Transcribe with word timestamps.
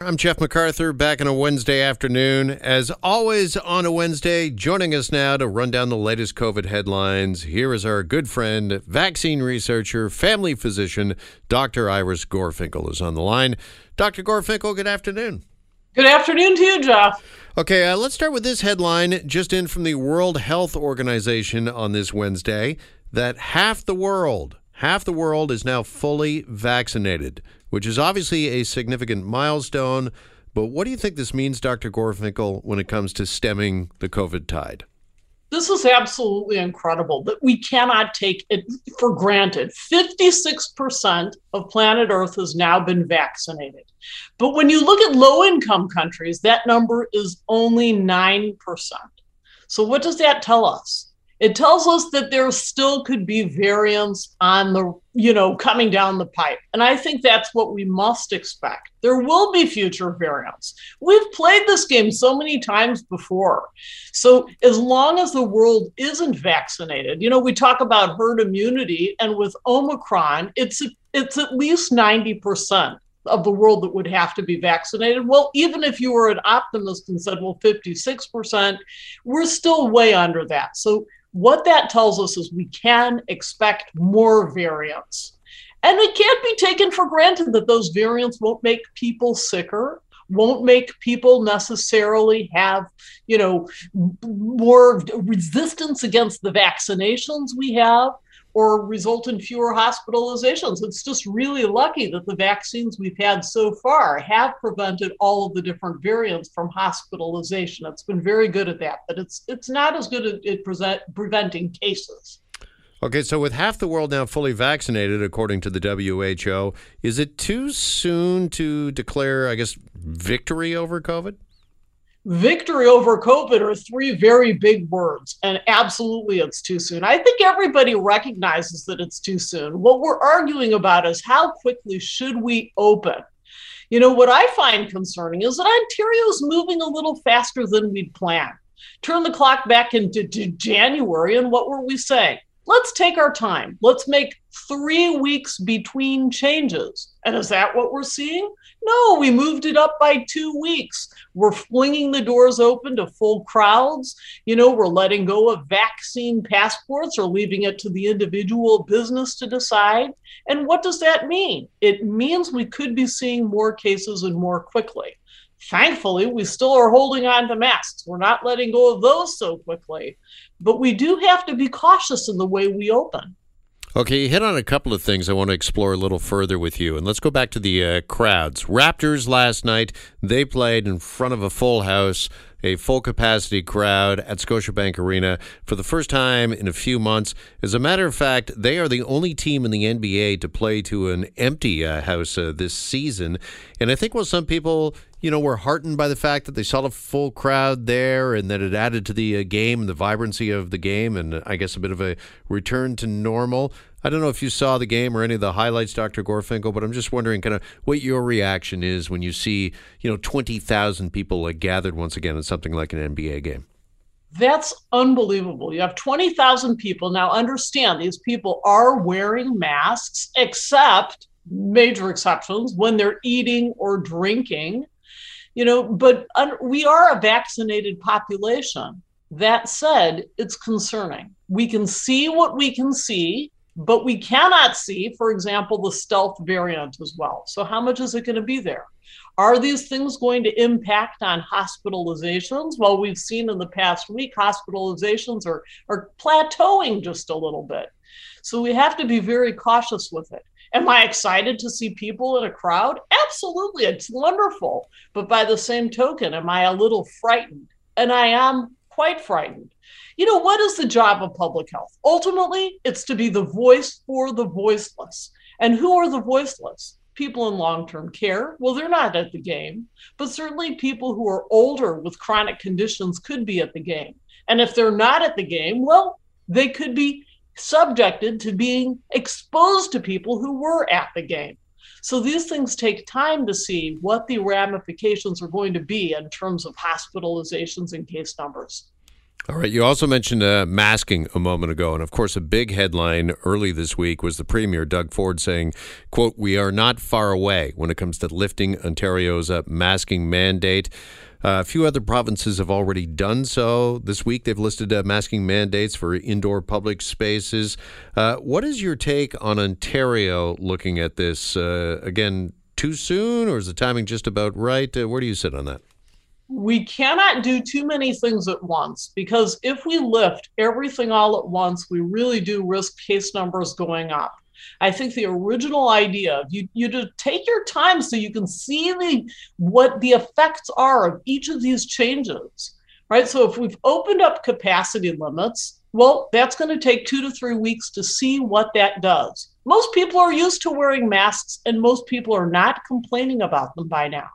I'm 0.00 0.16
Jeff 0.16 0.36
McArthur 0.36 0.96
back 0.96 1.20
on 1.20 1.26
a 1.26 1.34
Wednesday 1.34 1.82
afternoon. 1.82 2.50
As 2.50 2.92
always 3.02 3.56
on 3.56 3.84
a 3.84 3.90
Wednesday, 3.90 4.48
joining 4.48 4.94
us 4.94 5.10
now 5.10 5.36
to 5.36 5.48
run 5.48 5.72
down 5.72 5.88
the 5.88 5.96
latest 5.96 6.36
COVID 6.36 6.66
headlines, 6.66 7.42
here 7.42 7.74
is 7.74 7.84
our 7.84 8.04
good 8.04 8.30
friend, 8.30 8.80
vaccine 8.86 9.42
researcher, 9.42 10.08
family 10.08 10.54
physician, 10.54 11.16
Dr. 11.48 11.90
Iris 11.90 12.24
Gorfinkel 12.24 12.88
is 12.92 13.00
on 13.00 13.14
the 13.14 13.22
line. 13.22 13.56
Dr. 13.96 14.22
Gorfinkel, 14.22 14.76
good 14.76 14.86
afternoon. 14.86 15.44
Good 15.96 16.06
afternoon 16.06 16.54
to 16.54 16.62
you, 16.62 16.80
Jeff. 16.80 17.20
Okay, 17.56 17.88
uh, 17.88 17.96
let's 17.96 18.14
start 18.14 18.32
with 18.32 18.44
this 18.44 18.60
headline 18.60 19.26
just 19.26 19.52
in 19.52 19.66
from 19.66 19.82
the 19.82 19.96
World 19.96 20.38
Health 20.38 20.76
Organization 20.76 21.68
on 21.68 21.90
this 21.90 22.14
Wednesday 22.14 22.76
that 23.12 23.36
half 23.36 23.84
the 23.84 23.96
world, 23.96 24.58
half 24.78 25.04
the 25.04 25.12
world 25.12 25.52
is 25.52 25.64
now 25.64 25.82
fully 25.82 26.44
vaccinated 26.48 27.42
which 27.70 27.86
is 27.86 27.98
obviously 27.98 28.48
a 28.48 28.64
significant 28.64 29.26
milestone. 29.26 30.10
But 30.54 30.66
what 30.66 30.84
do 30.84 30.90
you 30.90 30.96
think 30.96 31.16
this 31.16 31.34
means, 31.34 31.60
Dr. 31.60 31.90
Gorfinkel, 31.90 32.64
when 32.64 32.78
it 32.78 32.88
comes 32.88 33.12
to 33.14 33.26
stemming 33.26 33.90
the 33.98 34.08
COVID 34.08 34.46
tide? 34.46 34.84
This 35.50 35.70
is 35.70 35.86
absolutely 35.86 36.58
incredible 36.58 37.22
that 37.24 37.42
we 37.42 37.58
cannot 37.58 38.12
take 38.12 38.44
it 38.50 38.66
for 38.98 39.14
granted. 39.14 39.70
56% 39.90 41.32
of 41.54 41.70
planet 41.70 42.08
Earth 42.10 42.36
has 42.36 42.54
now 42.54 42.78
been 42.80 43.08
vaccinated. 43.08 43.84
But 44.36 44.50
when 44.50 44.68
you 44.68 44.84
look 44.84 45.00
at 45.00 45.16
low 45.16 45.44
income 45.44 45.88
countries, 45.88 46.40
that 46.40 46.66
number 46.66 47.08
is 47.14 47.42
only 47.48 47.94
9%. 47.94 48.56
So, 49.68 49.84
what 49.84 50.02
does 50.02 50.18
that 50.18 50.42
tell 50.42 50.66
us? 50.66 51.07
It 51.40 51.54
tells 51.54 51.86
us 51.86 52.10
that 52.10 52.30
there 52.30 52.50
still 52.50 53.04
could 53.04 53.24
be 53.24 53.44
variants 53.44 54.36
on 54.40 54.72
the 54.72 54.92
you 55.14 55.32
know 55.32 55.56
coming 55.56 55.90
down 55.90 56.18
the 56.18 56.26
pipe 56.26 56.58
and 56.72 56.82
i 56.82 56.96
think 56.96 57.22
that's 57.22 57.54
what 57.54 57.72
we 57.72 57.84
must 57.84 58.32
expect 58.32 58.90
there 59.02 59.20
will 59.20 59.52
be 59.52 59.66
future 59.66 60.12
variants 60.12 60.74
we've 61.00 61.32
played 61.32 61.62
this 61.66 61.86
game 61.86 62.10
so 62.10 62.36
many 62.36 62.58
times 62.58 63.02
before 63.02 63.68
so 64.12 64.48
as 64.62 64.78
long 64.78 65.18
as 65.18 65.32
the 65.32 65.42
world 65.42 65.92
isn't 65.96 66.34
vaccinated 66.34 67.22
you 67.22 67.30
know 67.30 67.38
we 67.38 67.52
talk 67.52 67.80
about 67.80 68.16
herd 68.16 68.40
immunity 68.40 69.14
and 69.20 69.36
with 69.36 69.54
omicron 69.66 70.52
it's 70.56 70.82
it's 71.14 71.38
at 71.38 71.56
least 71.56 71.92
90% 71.92 72.98
of 73.26 73.44
the 73.44 73.50
world 73.50 73.82
that 73.82 73.94
would 73.94 74.06
have 74.06 74.34
to 74.34 74.42
be 74.42 74.60
vaccinated. 74.60 75.26
Well, 75.26 75.50
even 75.54 75.84
if 75.84 76.00
you 76.00 76.12
were 76.12 76.30
an 76.30 76.40
optimist 76.44 77.08
and 77.08 77.20
said, 77.20 77.38
well, 77.40 77.58
56%, 77.62 78.78
we're 79.24 79.44
still 79.44 79.90
way 79.90 80.14
under 80.14 80.46
that. 80.46 80.76
So 80.76 81.06
what 81.32 81.64
that 81.64 81.90
tells 81.90 82.18
us 82.20 82.36
is 82.36 82.52
we 82.52 82.66
can 82.66 83.22
expect 83.28 83.94
more 83.94 84.52
variants. 84.54 85.38
And 85.82 85.98
it 85.98 86.16
can't 86.16 86.42
be 86.42 86.56
taken 86.56 86.90
for 86.90 87.08
granted 87.08 87.52
that 87.52 87.66
those 87.66 87.88
variants 87.88 88.40
won't 88.40 88.62
make 88.62 88.82
people 88.94 89.34
sicker, 89.34 90.02
won't 90.28 90.64
make 90.64 90.98
people 91.00 91.42
necessarily 91.42 92.50
have, 92.52 92.86
you 93.26 93.38
know, 93.38 93.68
more 94.22 95.00
resistance 95.14 96.02
against 96.02 96.42
the 96.42 96.52
vaccinations 96.52 97.50
we 97.56 97.74
have 97.74 98.12
or 98.58 98.84
result 98.84 99.28
in 99.28 99.38
fewer 99.38 99.72
hospitalizations. 99.72 100.82
It's 100.82 101.04
just 101.04 101.24
really 101.26 101.64
lucky 101.64 102.10
that 102.10 102.26
the 102.26 102.34
vaccines 102.34 102.98
we've 102.98 103.16
had 103.16 103.44
so 103.44 103.72
far 103.76 104.18
have 104.18 104.54
prevented 104.60 105.12
all 105.20 105.46
of 105.46 105.54
the 105.54 105.62
different 105.62 106.02
variants 106.02 106.50
from 106.52 106.68
hospitalization. 106.70 107.86
It's 107.86 108.02
been 108.02 108.20
very 108.20 108.48
good 108.48 108.68
at 108.68 108.80
that, 108.80 109.02
but 109.06 109.16
it's 109.16 109.44
it's 109.46 109.68
not 109.68 109.94
as 109.94 110.08
good 110.08 110.26
at, 110.26 110.44
at 110.44 110.64
present, 110.64 111.02
preventing 111.14 111.70
cases. 111.70 112.40
Okay, 113.00 113.22
so 113.22 113.38
with 113.38 113.52
half 113.52 113.78
the 113.78 113.86
world 113.86 114.10
now 114.10 114.26
fully 114.26 114.50
vaccinated, 114.50 115.22
according 115.22 115.60
to 115.60 115.70
the 115.70 115.78
WHO, 115.78 116.74
is 117.00 117.20
it 117.20 117.38
too 117.38 117.70
soon 117.70 118.48
to 118.48 118.90
declare, 118.90 119.48
I 119.48 119.54
guess, 119.54 119.78
victory 119.94 120.74
over 120.74 121.00
COVID? 121.00 121.36
Victory 122.26 122.86
over 122.86 123.18
COVID 123.18 123.60
are 123.60 123.74
three 123.74 124.14
very 124.16 124.52
big 124.52 124.88
words, 124.90 125.38
and 125.42 125.60
absolutely 125.66 126.40
it's 126.40 126.62
too 126.62 126.78
soon. 126.78 127.04
I 127.04 127.18
think 127.18 127.40
everybody 127.40 127.94
recognizes 127.94 128.84
that 128.86 129.00
it's 129.00 129.20
too 129.20 129.38
soon. 129.38 129.80
What 129.80 130.00
we're 130.00 130.18
arguing 130.18 130.74
about 130.74 131.06
is 131.06 131.24
how 131.24 131.52
quickly 131.52 131.98
should 131.98 132.40
we 132.40 132.72
open? 132.76 133.22
You 133.90 134.00
know, 134.00 134.12
what 134.12 134.28
I 134.28 134.46
find 134.48 134.90
concerning 134.90 135.42
is 135.42 135.56
that 135.56 135.62
Ontario 135.62 136.28
is 136.28 136.42
moving 136.42 136.82
a 136.82 136.88
little 136.88 137.16
faster 137.16 137.66
than 137.66 137.92
we'd 137.92 138.14
planned. 138.14 138.52
Turn 139.00 139.22
the 139.22 139.32
clock 139.32 139.66
back 139.68 139.94
into 139.94 140.24
January, 140.24 141.36
and 141.36 141.50
what 141.50 141.68
were 141.68 141.80
we 141.80 141.96
saying? 141.96 142.38
Let's 142.66 142.92
take 142.92 143.16
our 143.16 143.32
time. 143.32 143.78
Let's 143.80 144.06
make 144.06 144.36
three 144.68 145.16
weeks 145.16 145.58
between 145.58 146.30
changes. 146.30 147.14
And 147.28 147.36
is 147.36 147.50
that 147.50 147.76
what 147.76 147.92
we're 147.92 148.04
seeing? 148.04 148.50
No, 148.82 149.18
we 149.20 149.30
moved 149.30 149.66
it 149.66 149.76
up 149.76 149.98
by 150.00 150.24
two 150.30 150.58
weeks. 150.58 151.12
We're 151.34 151.52
flinging 151.52 152.10
the 152.10 152.22
doors 152.22 152.58
open 152.58 152.96
to 152.96 153.06
full 153.06 153.44
crowds. 153.44 154.16
You 154.46 154.56
know, 154.56 154.70
we're 154.70 154.86
letting 154.86 155.26
go 155.26 155.52
of 155.52 155.66
vaccine 155.66 156.42
passports 156.42 157.18
or 157.18 157.24
leaving 157.24 157.64
it 157.64 157.78
to 157.80 157.90
the 157.90 158.06
individual 158.06 158.84
business 158.84 159.36
to 159.40 159.46
decide. 159.46 160.12
And 160.48 160.66
what 160.66 160.82
does 160.82 161.00
that 161.00 161.28
mean? 161.28 161.68
It 161.82 162.02
means 162.02 162.50
we 162.50 162.64
could 162.64 162.94
be 162.94 163.06
seeing 163.06 163.44
more 163.44 163.74
cases 163.74 164.22
and 164.22 164.34
more 164.34 164.60
quickly. 164.60 165.18
Thankfully, 165.68 166.24
we 166.24 166.46
still 166.46 166.72
are 166.72 166.88
holding 166.88 167.26
on 167.26 167.46
to 167.48 167.56
masks. 167.56 168.06
We're 168.06 168.16
not 168.16 168.42
letting 168.42 168.72
go 168.72 168.94
of 168.94 169.02
those 169.02 169.38
so 169.38 169.58
quickly. 169.58 170.16
But 170.62 170.80
we 170.80 170.94
do 170.94 171.16
have 171.16 171.44
to 171.44 171.54
be 171.54 171.68
cautious 171.68 172.30
in 172.30 172.38
the 172.38 172.46
way 172.46 172.68
we 172.68 172.90
open. 172.90 173.36
Okay, 173.98 174.22
you 174.22 174.28
hit 174.28 174.44
on 174.44 174.56
a 174.56 174.62
couple 174.62 174.94
of 174.94 175.02
things 175.02 175.28
I 175.28 175.32
want 175.32 175.48
to 175.48 175.54
explore 175.54 175.92
a 175.92 175.96
little 175.96 176.20
further 176.20 176.56
with 176.56 176.78
you. 176.78 176.96
And 176.96 177.04
let's 177.04 177.18
go 177.18 177.32
back 177.32 177.50
to 177.50 177.58
the 177.58 177.84
uh, 177.84 178.00
crowds. 178.02 178.66
Raptors 178.66 179.26
last 179.26 179.64
night, 179.64 179.92
they 180.22 180.44
played 180.44 180.86
in 180.86 181.00
front 181.00 181.34
of 181.34 181.42
a 181.42 181.50
full 181.50 181.82
house, 181.82 182.28
a 182.62 182.76
full 182.76 183.00
capacity 183.00 183.60
crowd 183.60 184.20
at 184.20 184.38
Scotiabank 184.38 185.00
Arena 185.00 185.36
for 185.64 185.74
the 185.74 185.82
first 185.82 186.10
time 186.10 186.52
in 186.52 186.68
a 186.68 186.72
few 186.72 187.00
months. 187.00 187.34
As 187.60 187.74
a 187.74 187.80
matter 187.80 188.06
of 188.06 188.14
fact, 188.14 188.52
they 188.56 188.78
are 188.78 188.86
the 188.86 189.02
only 189.02 189.34
team 189.34 189.64
in 189.64 189.72
the 189.72 189.82
NBA 189.82 190.40
to 190.42 190.48
play 190.48 190.80
to 190.82 191.10
an 191.10 191.26
empty 191.36 191.84
uh, 191.84 192.02
house 192.02 192.38
uh, 192.38 192.52
this 192.54 192.74
season. 192.74 193.36
And 193.80 193.90
I 193.90 193.96
think 193.96 194.14
while 194.14 194.24
some 194.24 194.46
people 194.46 194.94
you 195.20 195.30
know, 195.30 195.40
we 195.40 195.46
were 195.46 195.56
heartened 195.56 195.96
by 195.96 196.06
the 196.06 196.16
fact 196.16 196.46
that 196.46 196.54
they 196.54 196.62
saw 196.62 196.84
a 196.84 196.90
full 196.90 197.30
crowd 197.30 197.86
there 197.86 198.34
and 198.34 198.50
that 198.50 198.60
it 198.60 198.72
added 198.72 199.04
to 199.06 199.12
the 199.12 199.38
uh, 199.38 199.42
game, 199.42 199.86
the 199.86 199.94
vibrancy 199.94 200.50
of 200.50 200.70
the 200.70 200.78
game, 200.78 201.16
and 201.16 201.34
uh, 201.34 201.40
I 201.44 201.56
guess 201.56 201.74
a 201.74 201.80
bit 201.80 201.90
of 201.90 202.00
a 202.00 202.16
return 202.48 202.94
to 202.96 203.06
normal. 203.06 203.72
I 204.04 204.10
don't 204.10 204.20
know 204.20 204.28
if 204.28 204.42
you 204.42 204.50
saw 204.50 204.78
the 204.78 204.86
game 204.86 205.16
or 205.16 205.24
any 205.24 205.34
of 205.34 205.40
the 205.40 205.54
highlights, 205.54 205.92
Dr. 205.92 206.22
Gorfinkel, 206.22 206.72
but 206.72 206.84
I'm 206.84 206.92
just 206.92 207.10
wondering 207.10 207.40
kind 207.40 207.56
of 207.56 207.62
what 207.82 208.00
your 208.00 208.22
reaction 208.22 208.84
is 208.84 209.10
when 209.10 209.22
you 209.22 209.32
see, 209.32 209.72
you 210.00 210.08
know, 210.08 210.16
20,000 210.18 211.12
people 211.12 211.44
uh, 211.46 211.52
gathered 211.52 211.96
once 211.96 212.16
again 212.16 212.36
in 212.36 212.44
something 212.44 212.72
like 212.72 212.92
an 212.92 213.16
NBA 213.16 213.42
game. 213.42 213.66
That's 214.38 214.72
unbelievable. 214.92 215.74
You 215.74 215.80
have 215.80 215.96
20,000 215.96 216.76
people. 216.76 217.10
Now, 217.10 217.30
understand 217.30 218.00
these 218.00 218.18
people 218.18 218.60
are 218.64 218.98
wearing 218.98 219.58
masks, 219.58 220.30
except 220.36 221.26
major 221.50 222.10
exceptions 222.10 222.74
when 222.76 222.96
they're 222.96 223.18
eating 223.24 223.72
or 223.78 223.96
drinking 223.96 224.84
you 225.58 225.64
know, 225.64 225.82
but 225.82 226.28
we 226.62 226.84
are 226.84 227.10
a 227.10 227.20
vaccinated 227.20 227.98
population. 227.98 229.02
That 229.32 229.68
said, 229.68 230.26
it's 230.36 230.56
concerning. 230.56 231.34
We 231.48 231.66
can 231.66 231.84
see 231.84 232.28
what 232.28 232.56
we 232.56 232.72
can 232.72 232.92
see, 232.92 233.50
but 233.74 234.04
we 234.04 234.18
cannot 234.18 234.76
see, 234.76 235.16
for 235.18 235.32
example, 235.32 235.78
the 235.78 235.90
stealth 235.90 236.38
variant 236.42 236.98
as 237.02 237.14
well. 237.18 237.42
So, 237.48 237.64
how 237.64 237.80
much 237.80 237.98
is 237.98 238.14
it 238.14 238.24
going 238.24 238.36
to 238.36 238.42
be 238.42 238.60
there? 238.60 238.84
Are 239.36 239.58
these 239.58 239.88
things 239.88 240.16
going 240.16 240.44
to 240.44 240.62
impact 240.62 241.24
on 241.24 241.44
hospitalizations? 241.52 242.78
Well, 242.78 243.00
we've 243.00 243.18
seen 243.18 243.50
in 243.50 243.58
the 243.58 243.66
past 243.66 244.08
week, 244.08 244.34
hospitalizations 244.38 245.44
are, 245.44 245.64
are 245.88 246.10
plateauing 246.20 247.02
just 247.02 247.30
a 247.30 247.34
little 247.36 247.64
bit. 247.64 247.86
So, 248.42 248.62
we 248.62 248.74
have 248.74 248.96
to 248.96 249.04
be 249.04 249.18
very 249.18 249.54
cautious 249.54 250.12
with 250.12 250.30
it. 250.30 250.44
Am 250.74 250.88
I 250.88 251.04
excited 251.04 251.58
to 251.58 251.70
see 251.70 251.94
people 251.94 252.38
in 252.38 252.44
a 252.44 252.50
crowd? 252.50 253.00
Absolutely, 253.24 253.84
it's 253.84 254.10
wonderful. 254.10 254.88
But 255.14 255.28
by 255.28 255.44
the 255.44 255.56
same 255.56 255.90
token, 255.90 256.34
am 256.34 256.48
I 256.50 256.62
a 256.62 256.72
little 256.72 257.06
frightened? 257.20 257.68
And 257.96 258.12
I 258.12 258.26
am 258.26 258.76
quite 258.90 259.20
frightened. 259.20 259.72
You 260.16 260.26
know, 260.26 260.38
what 260.38 260.60
is 260.60 260.76
the 260.76 260.86
job 260.86 261.22
of 261.22 261.34
public 261.34 261.68
health? 261.72 261.96
Ultimately, 262.04 262.80
it's 262.84 263.04
to 263.04 263.14
be 263.14 263.28
the 263.28 263.44
voice 263.44 264.02
for 264.06 264.32
the 264.32 264.46
voiceless. 264.46 265.30
And 265.60 265.74
who 265.74 265.96
are 265.96 266.10
the 266.10 266.20
voiceless? 266.20 266.98
People 267.14 267.48
in 267.48 267.54
long 267.54 267.86
term 267.86 268.10
care. 268.10 268.56
Well, 268.58 268.74
they're 268.74 268.88
not 268.88 269.16
at 269.16 269.32
the 269.32 269.40
game, 269.40 269.86
but 270.16 270.30
certainly 270.30 270.74
people 270.74 271.14
who 271.14 271.28
are 271.28 271.46
older 271.50 272.00
with 272.00 272.18
chronic 272.18 272.58
conditions 272.58 273.18
could 273.18 273.46
be 273.46 273.60
at 273.60 273.72
the 273.72 273.80
game. 273.80 274.14
And 274.48 274.60
if 274.60 274.74
they're 274.74 274.90
not 274.90 275.22
at 275.22 275.36
the 275.36 275.44
game, 275.44 275.84
well, 275.84 276.20
they 276.48 276.68
could 276.68 276.94
be 276.94 277.24
subjected 277.58 278.40
to 278.40 278.52
being 278.52 278.98
exposed 279.12 279.92
to 279.92 280.00
people 280.00 280.38
who 280.38 280.60
were 280.60 280.88
at 280.90 281.08
the 281.14 281.22
game. 281.22 281.56
So 282.02 282.20
these 282.20 282.48
things 282.48 282.76
take 282.76 283.06
time 283.06 283.46
to 283.46 283.54
see 283.54 283.98
what 284.00 284.26
the 284.26 284.38
ramifications 284.38 285.42
are 285.42 285.48
going 285.48 285.74
to 285.74 285.80
be 285.80 286.14
in 286.14 286.30
terms 286.30 286.64
of 286.64 286.76
hospitalizations 286.76 287.92
and 287.92 288.06
case 288.06 288.34
numbers. 288.38 288.90
All 289.50 289.56
right. 289.56 289.70
You 289.70 289.82
also 289.82 290.06
mentioned 290.06 290.42
uh, 290.42 290.66
masking 290.68 291.26
a 291.34 291.38
moment 291.38 291.72
ago, 291.72 291.94
and 291.94 292.02
of 292.02 292.10
course, 292.10 292.36
a 292.36 292.40
big 292.40 292.70
headline 292.70 293.30
early 293.46 293.72
this 293.72 293.96
week 293.96 294.22
was 294.22 294.36
the 294.36 294.44
Premier 294.44 294.84
Doug 294.84 295.14
Ford 295.14 295.40
saying, 295.40 295.72
"quote 296.10 296.34
We 296.36 296.58
are 296.58 296.70
not 296.70 297.00
far 297.00 297.30
away 297.30 297.72
when 297.74 297.90
it 297.90 297.96
comes 297.96 298.18
to 298.18 298.26
lifting 298.26 298.78
Ontario's 298.84 299.48
uh, 299.48 299.62
masking 299.66 300.28
mandate." 300.28 300.90
Uh, 301.42 301.60
a 301.60 301.64
few 301.64 301.86
other 301.86 302.02
provinces 302.02 302.58
have 302.58 302.70
already 302.70 303.06
done 303.06 303.46
so. 303.46 303.98
This 304.00 304.26
week, 304.26 304.44
they've 304.44 304.58
listed 304.58 304.92
uh, 304.92 305.02
masking 305.06 305.46
mandates 305.46 305.94
for 305.94 306.14
indoor 306.14 306.60
public 306.60 307.00
spaces. 307.00 307.78
Uh, 308.16 308.36
what 308.36 308.64
is 308.64 308.82
your 308.82 308.96
take 308.96 309.34
on 309.42 309.58
Ontario 309.58 310.56
looking 310.58 310.98
at 310.98 311.16
this? 311.16 311.56
Uh, 311.56 312.00
again, 312.02 312.52
too 312.76 312.92
soon, 312.92 313.48
or 313.48 313.56
is 313.56 313.66
the 313.66 313.72
timing 313.72 314.04
just 314.04 314.26
about 314.26 314.54
right? 314.54 314.94
Uh, 314.94 315.08
where 315.08 315.20
do 315.20 315.26
you 315.26 315.34
sit 315.34 315.54
on 315.54 315.64
that? 315.64 315.80
We 316.48 316.84
cannot 316.84 317.42
do 317.42 317.60
too 317.60 317.86
many 317.86 318.14
things 318.14 318.48
at 318.48 318.62
once 318.62 319.12
because 319.14 319.58
if 319.62 319.84
we 319.84 319.98
lift 319.98 320.48
everything 320.56 321.12
all 321.12 321.38
at 321.38 321.48
once, 321.48 321.90
we 321.90 322.00
really 322.00 322.40
do 322.40 322.66
risk 322.66 322.98
case 323.06 323.34
numbers 323.34 323.74
going 323.74 324.10
up. 324.10 324.34
I 324.80 324.90
think 324.90 325.14
the 325.14 325.26
original 325.26 325.90
idea 325.90 326.44
you 326.48 326.68
you 326.72 326.88
to 326.88 327.10
take 327.16 327.46
your 327.46 327.64
time 327.64 328.02
so 328.02 328.16
you 328.16 328.32
can 328.32 328.46
see 328.46 328.92
the 328.92 329.30
what 329.58 330.00
the 330.00 330.10
effects 330.10 330.68
are 330.76 331.06
of 331.06 331.22
each 331.26 331.48
of 331.48 331.62
these 331.62 331.86
changes. 331.86 332.74
Right? 333.10 333.28
So 333.28 333.48
if 333.48 333.56
we've 333.56 333.76
opened 333.84 334.20
up 334.20 334.42
capacity 334.42 335.12
limits, 335.12 335.80
well, 335.92 336.28
that's 336.32 336.56
going 336.56 336.68
to 336.68 336.82
take 336.82 337.06
2 337.06 337.22
to 337.22 337.30
3 337.30 337.56
weeks 337.56 337.90
to 337.92 338.04
see 338.04 338.38
what 338.38 338.70
that 338.74 339.00
does. 339.00 339.48
Most 339.64 339.94
people 339.94 340.20
are 340.20 340.32
used 340.32 340.60
to 340.62 340.70
wearing 340.70 341.08
masks 341.08 341.60
and 341.64 341.80
most 341.80 342.04
people 342.06 342.34
are 342.34 342.50
not 342.50 342.84
complaining 342.86 343.40
about 343.40 343.74
them 343.74 343.88
by 343.88 344.08
now. 344.08 344.28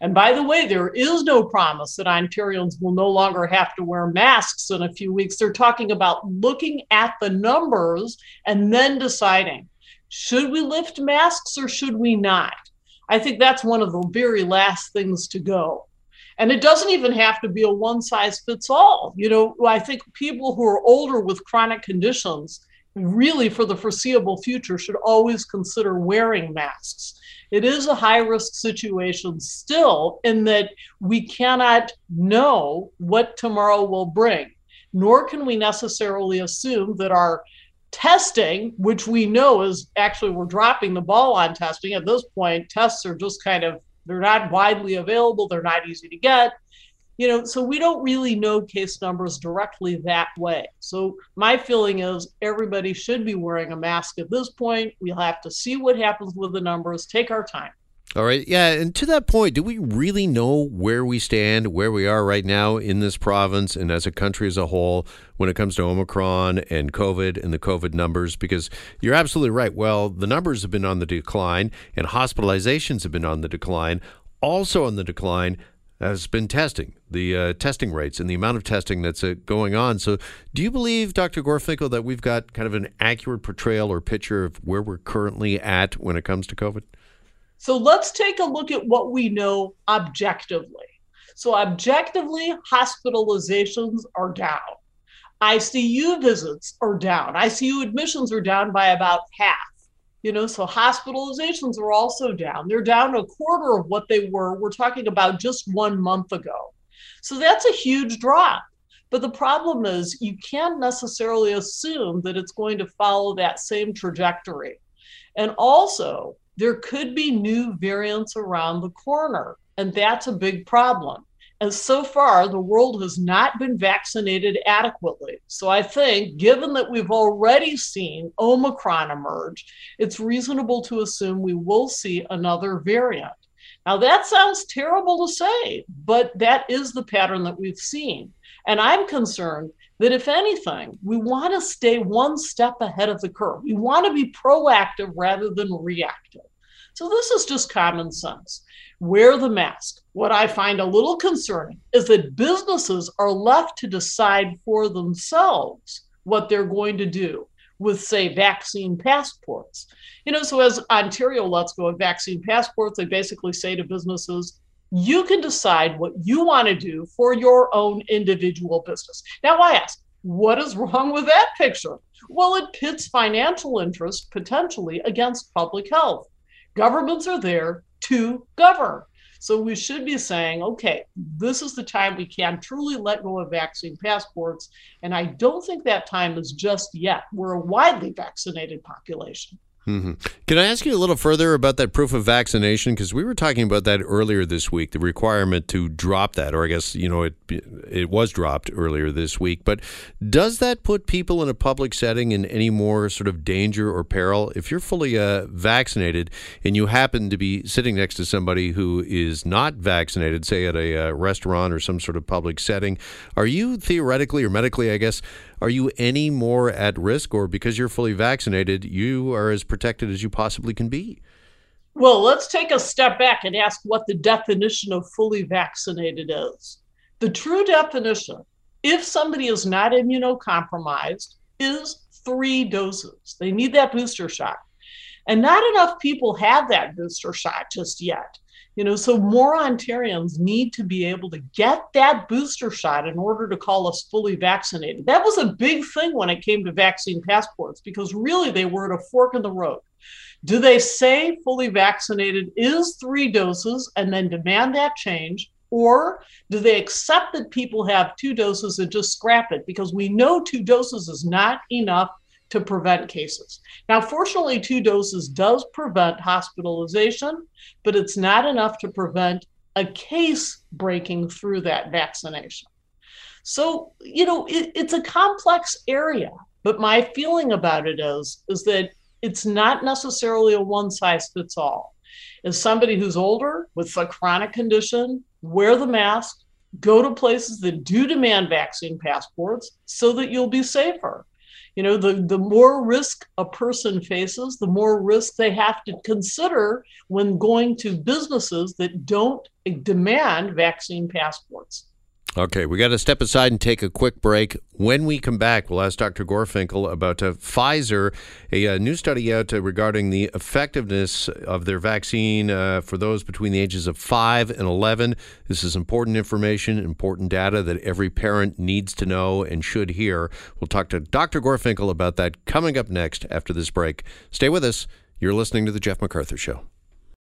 And 0.00 0.14
by 0.14 0.32
the 0.32 0.42
way, 0.42 0.66
there 0.66 0.88
is 0.88 1.22
no 1.22 1.44
promise 1.44 1.96
that 1.96 2.06
Ontarians 2.06 2.80
will 2.80 2.92
no 2.92 3.08
longer 3.08 3.46
have 3.46 3.74
to 3.76 3.84
wear 3.84 4.06
masks 4.08 4.70
in 4.70 4.82
a 4.82 4.92
few 4.92 5.12
weeks. 5.12 5.36
They're 5.36 5.52
talking 5.52 5.92
about 5.92 6.26
looking 6.26 6.82
at 6.90 7.14
the 7.20 7.30
numbers 7.30 8.18
and 8.46 8.72
then 8.72 8.98
deciding 8.98 9.68
should 10.10 10.50
we 10.50 10.60
lift 10.60 10.98
masks 10.98 11.58
or 11.58 11.68
should 11.68 11.94
we 11.94 12.16
not? 12.16 12.54
I 13.10 13.18
think 13.18 13.38
that's 13.38 13.64
one 13.64 13.82
of 13.82 13.92
the 13.92 14.06
very 14.10 14.42
last 14.42 14.92
things 14.92 15.28
to 15.28 15.38
go. 15.38 15.86
And 16.38 16.52
it 16.52 16.60
doesn't 16.60 16.90
even 16.90 17.12
have 17.12 17.40
to 17.40 17.48
be 17.48 17.62
a 17.62 17.70
one 17.70 18.00
size 18.00 18.40
fits 18.40 18.70
all. 18.70 19.12
You 19.16 19.28
know, 19.28 19.56
I 19.66 19.78
think 19.78 20.02
people 20.14 20.54
who 20.54 20.64
are 20.64 20.80
older 20.86 21.20
with 21.20 21.44
chronic 21.44 21.82
conditions 21.82 22.64
really 22.94 23.48
for 23.48 23.64
the 23.64 23.76
foreseeable 23.76 24.40
future 24.42 24.78
should 24.78 24.96
always 24.96 25.44
consider 25.44 25.98
wearing 25.98 26.52
masks 26.52 27.20
it 27.50 27.64
is 27.64 27.86
a 27.86 27.94
high 27.94 28.18
risk 28.18 28.54
situation 28.54 29.40
still, 29.40 30.20
in 30.24 30.44
that 30.44 30.70
we 31.00 31.26
cannot 31.26 31.92
know 32.08 32.92
what 32.98 33.36
tomorrow 33.36 33.84
will 33.84 34.06
bring, 34.06 34.50
nor 34.92 35.24
can 35.24 35.46
we 35.46 35.56
necessarily 35.56 36.40
assume 36.40 36.96
that 36.98 37.12
our 37.12 37.42
testing, 37.90 38.74
which 38.76 39.06
we 39.06 39.24
know 39.24 39.62
is 39.62 39.90
actually 39.96 40.30
we're 40.30 40.44
dropping 40.44 40.92
the 40.92 41.00
ball 41.00 41.34
on 41.34 41.54
testing 41.54 41.94
at 41.94 42.04
this 42.04 42.24
point, 42.34 42.68
tests 42.68 43.06
are 43.06 43.14
just 43.14 43.42
kind 43.42 43.64
of 43.64 43.80
they're 44.06 44.20
not 44.20 44.50
widely 44.50 44.94
available, 44.94 45.48
they're 45.48 45.62
not 45.62 45.88
easy 45.88 46.08
to 46.08 46.16
get 46.16 46.52
you 47.18 47.28
know 47.28 47.44
so 47.44 47.62
we 47.62 47.78
don't 47.78 48.02
really 48.02 48.34
know 48.34 48.62
case 48.62 49.02
numbers 49.02 49.38
directly 49.38 49.96
that 49.96 50.28
way 50.38 50.66
so 50.78 51.16
my 51.36 51.56
feeling 51.56 51.98
is 51.98 52.34
everybody 52.40 52.94
should 52.94 53.26
be 53.26 53.34
wearing 53.34 53.72
a 53.72 53.76
mask 53.76 54.18
at 54.18 54.30
this 54.30 54.50
point 54.50 54.94
we'll 55.00 55.16
have 55.16 55.40
to 55.42 55.50
see 55.50 55.76
what 55.76 55.98
happens 55.98 56.32
with 56.34 56.52
the 56.52 56.60
numbers 56.60 57.04
take 57.04 57.30
our 57.30 57.44
time 57.44 57.72
all 58.16 58.24
right. 58.24 58.48
Yeah. 58.48 58.72
And 58.72 58.94
to 58.94 59.06
that 59.06 59.26
point, 59.26 59.54
do 59.54 59.62
we 59.62 59.76
really 59.76 60.26
know 60.26 60.66
where 60.70 61.04
we 61.04 61.18
stand, 61.18 61.68
where 61.68 61.92
we 61.92 62.06
are 62.06 62.24
right 62.24 62.44
now 62.44 62.78
in 62.78 63.00
this 63.00 63.18
province 63.18 63.76
and 63.76 63.90
as 63.90 64.06
a 64.06 64.10
country 64.10 64.48
as 64.48 64.56
a 64.56 64.68
whole 64.68 65.06
when 65.36 65.50
it 65.50 65.56
comes 65.56 65.76
to 65.76 65.82
Omicron 65.82 66.60
and 66.70 66.90
COVID 66.90 67.42
and 67.42 67.52
the 67.52 67.58
COVID 67.58 67.92
numbers? 67.92 68.34
Because 68.34 68.70
you're 69.02 69.14
absolutely 69.14 69.50
right. 69.50 69.74
Well, 69.74 70.08
the 70.08 70.26
numbers 70.26 70.62
have 70.62 70.70
been 70.70 70.86
on 70.86 71.00
the 71.00 71.06
decline 71.06 71.70
and 71.96 72.06
hospitalizations 72.06 73.02
have 73.02 73.12
been 73.12 73.26
on 73.26 73.42
the 73.42 73.48
decline. 73.48 74.00
Also 74.40 74.86
on 74.86 74.96
the 74.96 75.04
decline, 75.04 75.58
has 76.00 76.26
been 76.26 76.46
testing, 76.46 76.94
the 77.10 77.36
uh, 77.36 77.52
testing 77.54 77.92
rates 77.92 78.20
and 78.20 78.30
the 78.30 78.34
amount 78.34 78.56
of 78.56 78.64
testing 78.64 79.02
that's 79.02 79.24
uh, 79.24 79.34
going 79.46 79.74
on. 79.74 79.98
So, 79.98 80.18
do 80.54 80.62
you 80.62 80.70
believe, 80.70 81.12
Dr. 81.12 81.42
Gorfinkel, 81.42 81.90
that 81.90 82.04
we've 82.04 82.22
got 82.22 82.52
kind 82.52 82.66
of 82.66 82.74
an 82.74 82.88
accurate 83.00 83.42
portrayal 83.42 83.90
or 83.90 84.00
picture 84.00 84.44
of 84.44 84.56
where 84.58 84.82
we're 84.82 84.98
currently 84.98 85.60
at 85.60 85.94
when 85.94 86.16
it 86.16 86.24
comes 86.24 86.46
to 86.48 86.56
COVID? 86.56 86.82
So, 87.58 87.76
let's 87.76 88.12
take 88.12 88.38
a 88.38 88.44
look 88.44 88.70
at 88.70 88.86
what 88.86 89.10
we 89.10 89.28
know 89.28 89.74
objectively. 89.88 90.86
So, 91.34 91.56
objectively, 91.56 92.54
hospitalizations 92.70 94.02
are 94.14 94.32
down. 94.32 94.60
ICU 95.42 96.20
visits 96.22 96.76
are 96.80 96.96
down. 96.96 97.34
ICU 97.34 97.82
admissions 97.82 98.32
are 98.32 98.40
down 98.40 98.72
by 98.72 98.88
about 98.88 99.20
half. 99.38 99.56
You 100.22 100.32
know, 100.32 100.46
so 100.46 100.66
hospitalizations 100.66 101.78
are 101.78 101.92
also 101.92 102.32
down. 102.32 102.66
They're 102.66 102.82
down 102.82 103.14
a 103.14 103.24
quarter 103.24 103.78
of 103.78 103.86
what 103.86 104.08
they 104.08 104.28
were. 104.30 104.58
We're 104.58 104.70
talking 104.70 105.06
about 105.06 105.38
just 105.38 105.72
one 105.72 106.00
month 106.00 106.32
ago. 106.32 106.74
So 107.22 107.38
that's 107.38 107.66
a 107.66 107.72
huge 107.72 108.18
drop. 108.18 108.62
But 109.10 109.22
the 109.22 109.30
problem 109.30 109.86
is, 109.86 110.18
you 110.20 110.36
can't 110.38 110.80
necessarily 110.80 111.52
assume 111.52 112.20
that 112.22 112.36
it's 112.36 112.52
going 112.52 112.78
to 112.78 112.86
follow 112.86 113.34
that 113.36 113.60
same 113.60 113.94
trajectory. 113.94 114.80
And 115.36 115.54
also, 115.56 116.36
there 116.56 116.76
could 116.76 117.14
be 117.14 117.30
new 117.30 117.74
variants 117.78 118.36
around 118.36 118.80
the 118.80 118.90
corner, 118.90 119.56
and 119.76 119.94
that's 119.94 120.26
a 120.26 120.32
big 120.32 120.66
problem. 120.66 121.24
And 121.60 121.74
so 121.74 122.04
far, 122.04 122.48
the 122.48 122.60
world 122.60 123.02
has 123.02 123.18
not 123.18 123.58
been 123.58 123.76
vaccinated 123.76 124.58
adequately. 124.64 125.38
So 125.48 125.68
I 125.68 125.82
think, 125.82 126.36
given 126.36 126.72
that 126.74 126.88
we've 126.88 127.10
already 127.10 127.76
seen 127.76 128.32
Omicron 128.38 129.10
emerge, 129.10 129.66
it's 129.98 130.20
reasonable 130.20 130.82
to 130.82 131.00
assume 131.00 131.42
we 131.42 131.54
will 131.54 131.88
see 131.88 132.24
another 132.30 132.78
variant. 132.78 133.32
Now, 133.84 133.96
that 133.96 134.26
sounds 134.26 134.66
terrible 134.66 135.26
to 135.26 135.32
say, 135.32 135.84
but 136.04 136.30
that 136.38 136.64
is 136.68 136.92
the 136.92 137.02
pattern 137.02 137.42
that 137.44 137.58
we've 137.58 137.78
seen. 137.78 138.32
And 138.66 138.80
I'm 138.80 139.08
concerned 139.08 139.72
that 139.98 140.12
if 140.12 140.28
anything, 140.28 140.98
we 141.02 141.16
want 141.16 141.54
to 141.54 141.60
stay 141.60 141.98
one 141.98 142.36
step 142.36 142.74
ahead 142.80 143.08
of 143.08 143.20
the 143.20 143.30
curve. 143.30 143.62
We 143.64 143.74
want 143.74 144.06
to 144.06 144.14
be 144.14 144.32
proactive 144.32 145.12
rather 145.16 145.50
than 145.50 145.72
reactive. 145.72 146.42
So 146.98 147.08
this 147.08 147.30
is 147.30 147.44
just 147.44 147.72
common 147.72 148.10
sense 148.10 148.64
wear 148.98 149.38
the 149.38 149.48
mask. 149.48 150.00
What 150.14 150.32
I 150.32 150.48
find 150.48 150.80
a 150.80 150.84
little 150.84 151.14
concerning 151.14 151.80
is 151.92 152.08
that 152.08 152.34
businesses 152.34 153.08
are 153.20 153.30
left 153.30 153.78
to 153.78 153.86
decide 153.86 154.58
for 154.64 154.88
themselves 154.88 156.08
what 156.24 156.48
they're 156.48 156.66
going 156.66 156.98
to 156.98 157.06
do 157.06 157.46
with, 157.78 158.00
say, 158.00 158.34
vaccine 158.34 158.98
passports. 158.98 159.86
You 160.26 160.32
know, 160.32 160.42
so 160.42 160.58
as 160.58 160.84
Ontario 160.90 161.46
lets 161.46 161.74
go 161.74 161.86
of 161.86 161.98
vaccine 161.98 162.42
passports, 162.42 162.98
they 162.98 163.04
basically 163.04 163.52
say 163.52 163.76
to 163.76 163.84
businesses, 163.84 164.58
you 164.90 165.22
can 165.22 165.40
decide 165.40 166.00
what 166.00 166.14
you 166.24 166.44
want 166.44 166.66
to 166.66 166.74
do 166.74 167.06
for 167.16 167.32
your 167.32 167.72
own 167.72 168.02
individual 168.08 168.82
business. 168.84 169.22
Now, 169.44 169.58
I 169.58 169.74
ask, 169.74 170.00
what 170.22 170.58
is 170.58 170.74
wrong 170.74 171.12
with 171.12 171.26
that 171.26 171.50
picture? 171.56 171.98
Well, 172.28 172.56
it 172.56 172.72
pits 172.72 173.06
financial 173.06 173.78
interests 173.78 174.26
potentially 174.32 175.00
against 175.04 175.54
public 175.54 175.88
health. 175.92 176.26
Governments 176.78 177.26
are 177.26 177.40
there 177.40 177.82
to 178.02 178.46
govern. 178.54 179.02
So 179.40 179.60
we 179.60 179.74
should 179.74 180.04
be 180.04 180.16
saying, 180.16 180.62
okay, 180.62 181.04
this 181.16 181.60
is 181.60 181.74
the 181.74 181.82
time 181.82 182.16
we 182.16 182.24
can 182.24 182.60
truly 182.60 182.94
let 182.94 183.24
go 183.24 183.40
of 183.40 183.50
vaccine 183.50 183.96
passports. 183.96 184.70
And 185.02 185.12
I 185.12 185.24
don't 185.24 185.64
think 185.66 185.82
that 185.84 186.06
time 186.06 186.38
is 186.38 186.52
just 186.52 186.90
yet. 186.94 187.24
We're 187.32 187.54
a 187.54 187.60
widely 187.60 188.12
vaccinated 188.12 188.84
population. 188.84 189.58
Mm-hmm. 189.88 190.12
Can 190.46 190.58
I 190.58 190.66
ask 190.66 190.84
you 190.84 190.94
a 190.94 190.98
little 190.98 191.16
further 191.16 191.54
about 191.54 191.78
that 191.78 191.94
proof 191.94 192.12
of 192.12 192.22
vaccination? 192.22 192.94
Because 192.94 193.14
we 193.14 193.24
were 193.24 193.34
talking 193.34 193.62
about 193.62 193.84
that 193.84 194.02
earlier 194.02 194.44
this 194.44 194.70
week, 194.70 194.90
the 194.90 194.98
requirement 194.98 195.66
to 195.68 195.88
drop 195.88 196.34
that, 196.34 196.54
or 196.54 196.62
I 196.62 196.68
guess 196.68 196.94
you 196.94 197.08
know 197.08 197.22
it 197.22 197.34
it 197.48 198.10
was 198.10 198.30
dropped 198.30 198.70
earlier 198.74 199.10
this 199.10 199.40
week. 199.40 199.64
But 199.64 199.80
does 200.28 200.58
that 200.58 200.82
put 200.82 201.06
people 201.06 201.42
in 201.42 201.48
a 201.48 201.54
public 201.54 201.94
setting 201.94 202.32
in 202.32 202.44
any 202.44 202.68
more 202.68 203.08
sort 203.08 203.28
of 203.28 203.46
danger 203.46 203.90
or 203.90 204.04
peril 204.04 204.52
if 204.54 204.70
you're 204.70 204.78
fully 204.78 205.18
uh, 205.18 205.46
vaccinated 205.46 206.30
and 206.62 206.76
you 206.76 206.86
happen 206.86 207.30
to 207.30 207.38
be 207.38 207.66
sitting 207.66 207.96
next 207.96 208.16
to 208.16 208.26
somebody 208.26 208.72
who 208.72 209.02
is 209.08 209.46
not 209.46 209.74
vaccinated, 209.74 210.44
say 210.44 210.66
at 210.66 210.76
a 210.76 211.08
uh, 211.08 211.12
restaurant 211.12 211.72
or 211.72 211.80
some 211.80 211.98
sort 211.98 212.18
of 212.18 212.26
public 212.26 212.60
setting? 212.60 212.98
Are 213.38 213.46
you 213.46 213.78
theoretically 213.78 214.44
or 214.44 214.50
medically, 214.50 214.90
I 214.90 214.98
guess, 214.98 215.22
are 215.60 215.68
you 215.68 215.90
any 215.98 216.30
more 216.30 216.70
at 216.70 216.96
risk, 216.98 217.34
or 217.34 217.48
because 217.48 217.78
you're 217.78 217.88
fully 217.88 218.12
vaccinated, 218.12 218.84
you 218.84 219.32
are 219.32 219.50
as 219.50 219.64
protected 219.64 220.10
as 220.10 220.22
you 220.22 220.30
possibly 220.30 220.74
can 220.74 220.88
be? 220.88 221.20
Well, 221.94 222.20
let's 222.20 222.46
take 222.46 222.70
a 222.70 222.78
step 222.78 223.18
back 223.18 223.42
and 223.44 223.56
ask 223.56 223.80
what 223.84 224.06
the 224.06 224.14
definition 224.14 224.92
of 224.92 225.10
fully 225.16 225.42
vaccinated 225.42 226.30
is. 226.32 226.78
The 227.18 227.30
true 227.30 227.64
definition, 227.64 228.36
if 228.84 229.02
somebody 229.02 229.48
is 229.48 229.66
not 229.66 229.92
immunocompromised, 229.92 231.34
is 231.58 232.06
three 232.24 232.64
doses. 232.64 233.36
They 233.40 233.50
need 233.50 233.74
that 233.74 233.92
booster 233.92 234.28
shot. 234.28 234.58
And 235.26 235.42
not 235.42 235.62
enough 235.74 235.98
people 235.98 236.36
have 236.36 236.68
that 236.68 236.96
booster 236.96 237.32
shot 237.32 237.66
just 237.72 238.00
yet. 238.00 238.38
You 238.78 238.84
know, 238.84 238.94
so 238.94 239.18
more 239.18 239.56
Ontarians 239.56 240.38
need 240.38 240.72
to 240.74 240.84
be 240.84 241.04
able 241.04 241.30
to 241.30 241.40
get 241.52 241.82
that 241.94 242.28
booster 242.28 242.70
shot 242.70 243.08
in 243.08 243.18
order 243.18 243.48
to 243.48 243.56
call 243.56 243.88
us 243.88 244.06
fully 244.08 244.36
vaccinated. 244.36 245.04
That 245.04 245.24
was 245.24 245.36
a 245.36 245.46
big 245.46 245.84
thing 245.84 246.14
when 246.14 246.30
it 246.30 246.44
came 246.44 246.64
to 246.64 246.70
vaccine 246.70 247.20
passports 247.28 247.80
because 247.80 248.14
really 248.14 248.52
they 248.52 248.66
were 248.66 248.84
at 248.84 248.96
a 248.96 249.02
fork 249.10 249.34
in 249.34 249.42
the 249.42 249.50
road. 249.50 249.80
Do 250.44 250.60
they 250.60 250.78
say 250.78 251.38
fully 251.42 251.66
vaccinated 251.66 252.52
is 252.56 252.96
three 253.00 253.32
doses 253.32 253.90
and 253.96 254.12
then 254.12 254.28
demand 254.28 254.76
that 254.76 254.94
change? 254.94 255.50
Or 255.70 256.22
do 256.48 256.60
they 256.60 256.80
accept 256.80 257.32
that 257.32 257.50
people 257.50 257.84
have 257.84 258.14
two 258.14 258.32
doses 258.32 258.78
and 258.78 258.92
just 258.92 259.10
scrap 259.10 259.50
it? 259.50 259.66
Because 259.66 259.92
we 259.92 260.08
know 260.08 260.40
two 260.40 260.62
doses 260.62 261.08
is 261.08 261.24
not 261.24 261.62
enough 261.72 262.10
to 262.50 262.60
prevent 262.60 263.08
cases. 263.08 263.60
Now, 263.88 264.00
fortunately, 264.00 264.60
two 264.60 264.80
doses 264.80 265.28
does 265.28 265.64
prevent 265.72 266.20
hospitalization, 266.20 267.46
but 267.84 267.96
it's 267.96 268.16
not 268.16 268.46
enough 268.46 268.78
to 268.78 268.88
prevent 268.88 269.46
a 269.76 269.84
case 269.84 270.62
breaking 270.72 271.28
through 271.28 271.60
that 271.62 271.92
vaccination. 271.92 272.68
So, 273.42 273.92
you 274.00 274.24
know, 274.24 274.46
it, 274.46 274.72
it's 274.74 274.92
a 274.92 275.02
complex 275.02 275.76
area, 275.86 276.30
but 276.62 276.80
my 276.80 277.02
feeling 277.14 277.52
about 277.52 277.86
it 277.86 278.00
is, 278.00 278.42
is 278.48 278.64
that 278.64 278.90
it's 279.22 279.46
not 279.46 279.84
necessarily 279.84 280.54
a 280.54 280.60
one 280.60 280.90
size 280.90 281.30
fits 281.32 281.56
all. 281.56 281.94
As 282.44 282.60
somebody 282.60 282.98
who's 282.98 283.16
older 283.16 283.68
with 283.74 283.96
a 283.96 284.06
chronic 284.06 284.52
condition, 284.52 285.24
wear 285.42 285.76
the 285.76 285.86
mask, 285.86 286.42
go 286.80 287.02
to 287.02 287.14
places 287.14 287.60
that 287.60 287.84
do 287.84 288.06
demand 288.06 288.48
vaccine 288.48 288.98
passports 288.98 289.72
so 289.86 290.12
that 290.14 290.30
you'll 290.30 290.48
be 290.48 290.62
safer. 290.62 291.24
You 291.78 291.84
know, 291.84 291.96
the, 291.96 292.14
the 292.14 292.38
more 292.38 292.84
risk 292.84 293.28
a 293.38 293.44
person 293.44 294.00
faces, 294.00 294.56
the 294.56 294.66
more 294.66 295.00
risk 295.00 295.36
they 295.36 295.52
have 295.52 295.84
to 295.84 295.94
consider 296.02 296.84
when 297.06 297.38
going 297.38 297.76
to 297.76 297.96
businesses 297.96 298.74
that 298.78 299.06
don't 299.06 299.48
demand 299.84 300.56
vaccine 300.56 301.06
passports. 301.06 301.86
Okay, 302.38 302.66
we 302.66 302.78
got 302.78 302.88
to 302.88 303.00
step 303.00 303.20
aside 303.20 303.50
and 303.50 303.60
take 303.60 303.82
a 303.82 303.90
quick 303.90 304.22
break. 304.22 304.56
When 304.70 305.06
we 305.06 305.18
come 305.18 305.38
back, 305.38 305.68
we'll 305.68 305.80
ask 305.80 305.98
Dr. 305.98 306.24
Gorfinkel 306.24 306.88
about 306.88 307.20
uh, 307.20 307.32
Pfizer, 307.32 308.14
a, 308.52 308.64
a, 308.64 308.74
uh, 308.76 308.78
new 308.78 308.94
study 308.94 309.34
out 309.34 309.52
uh, 309.52 309.60
regarding 309.60 310.10
the 310.10 310.30
effectiveness 310.32 311.26
of 311.28 311.64
their 311.64 311.80
vaccine 311.80 312.48
uh, 312.48 312.80
for 312.80 312.96
those 312.96 313.24
between 313.24 313.50
the 313.50 313.58
ages 313.58 313.88
of 313.88 313.98
5 313.98 314.50
and 314.50 314.60
11. 314.60 315.16
This 315.48 315.64
is 315.64 315.74
important 315.74 316.16
information, 316.16 316.78
important 316.78 317.28
data 317.28 317.60
that 317.64 317.80
every 317.80 318.08
parent 318.08 318.56
needs 318.56 318.94
to 318.94 319.06
know 319.06 319.42
and 319.42 319.64
should 319.64 319.90
hear. 319.90 320.30
We'll 320.60 320.68
talk 320.68 320.90
to 320.90 321.00
Dr. 321.00 321.40
Gorfinkel 321.40 321.90
about 321.90 322.14
that 322.18 322.44
coming 322.44 322.78
up 322.78 322.88
next 322.88 323.26
after 323.32 323.52
this 323.52 323.70
break. 323.70 324.04
Stay 324.30 324.48
with 324.48 324.62
us. 324.62 324.86
You're 325.18 325.34
listening 325.34 325.66
to 325.66 325.72
The 325.72 325.80
Jeff 325.80 325.98
McArthur 325.98 326.38
Show. 326.38 326.62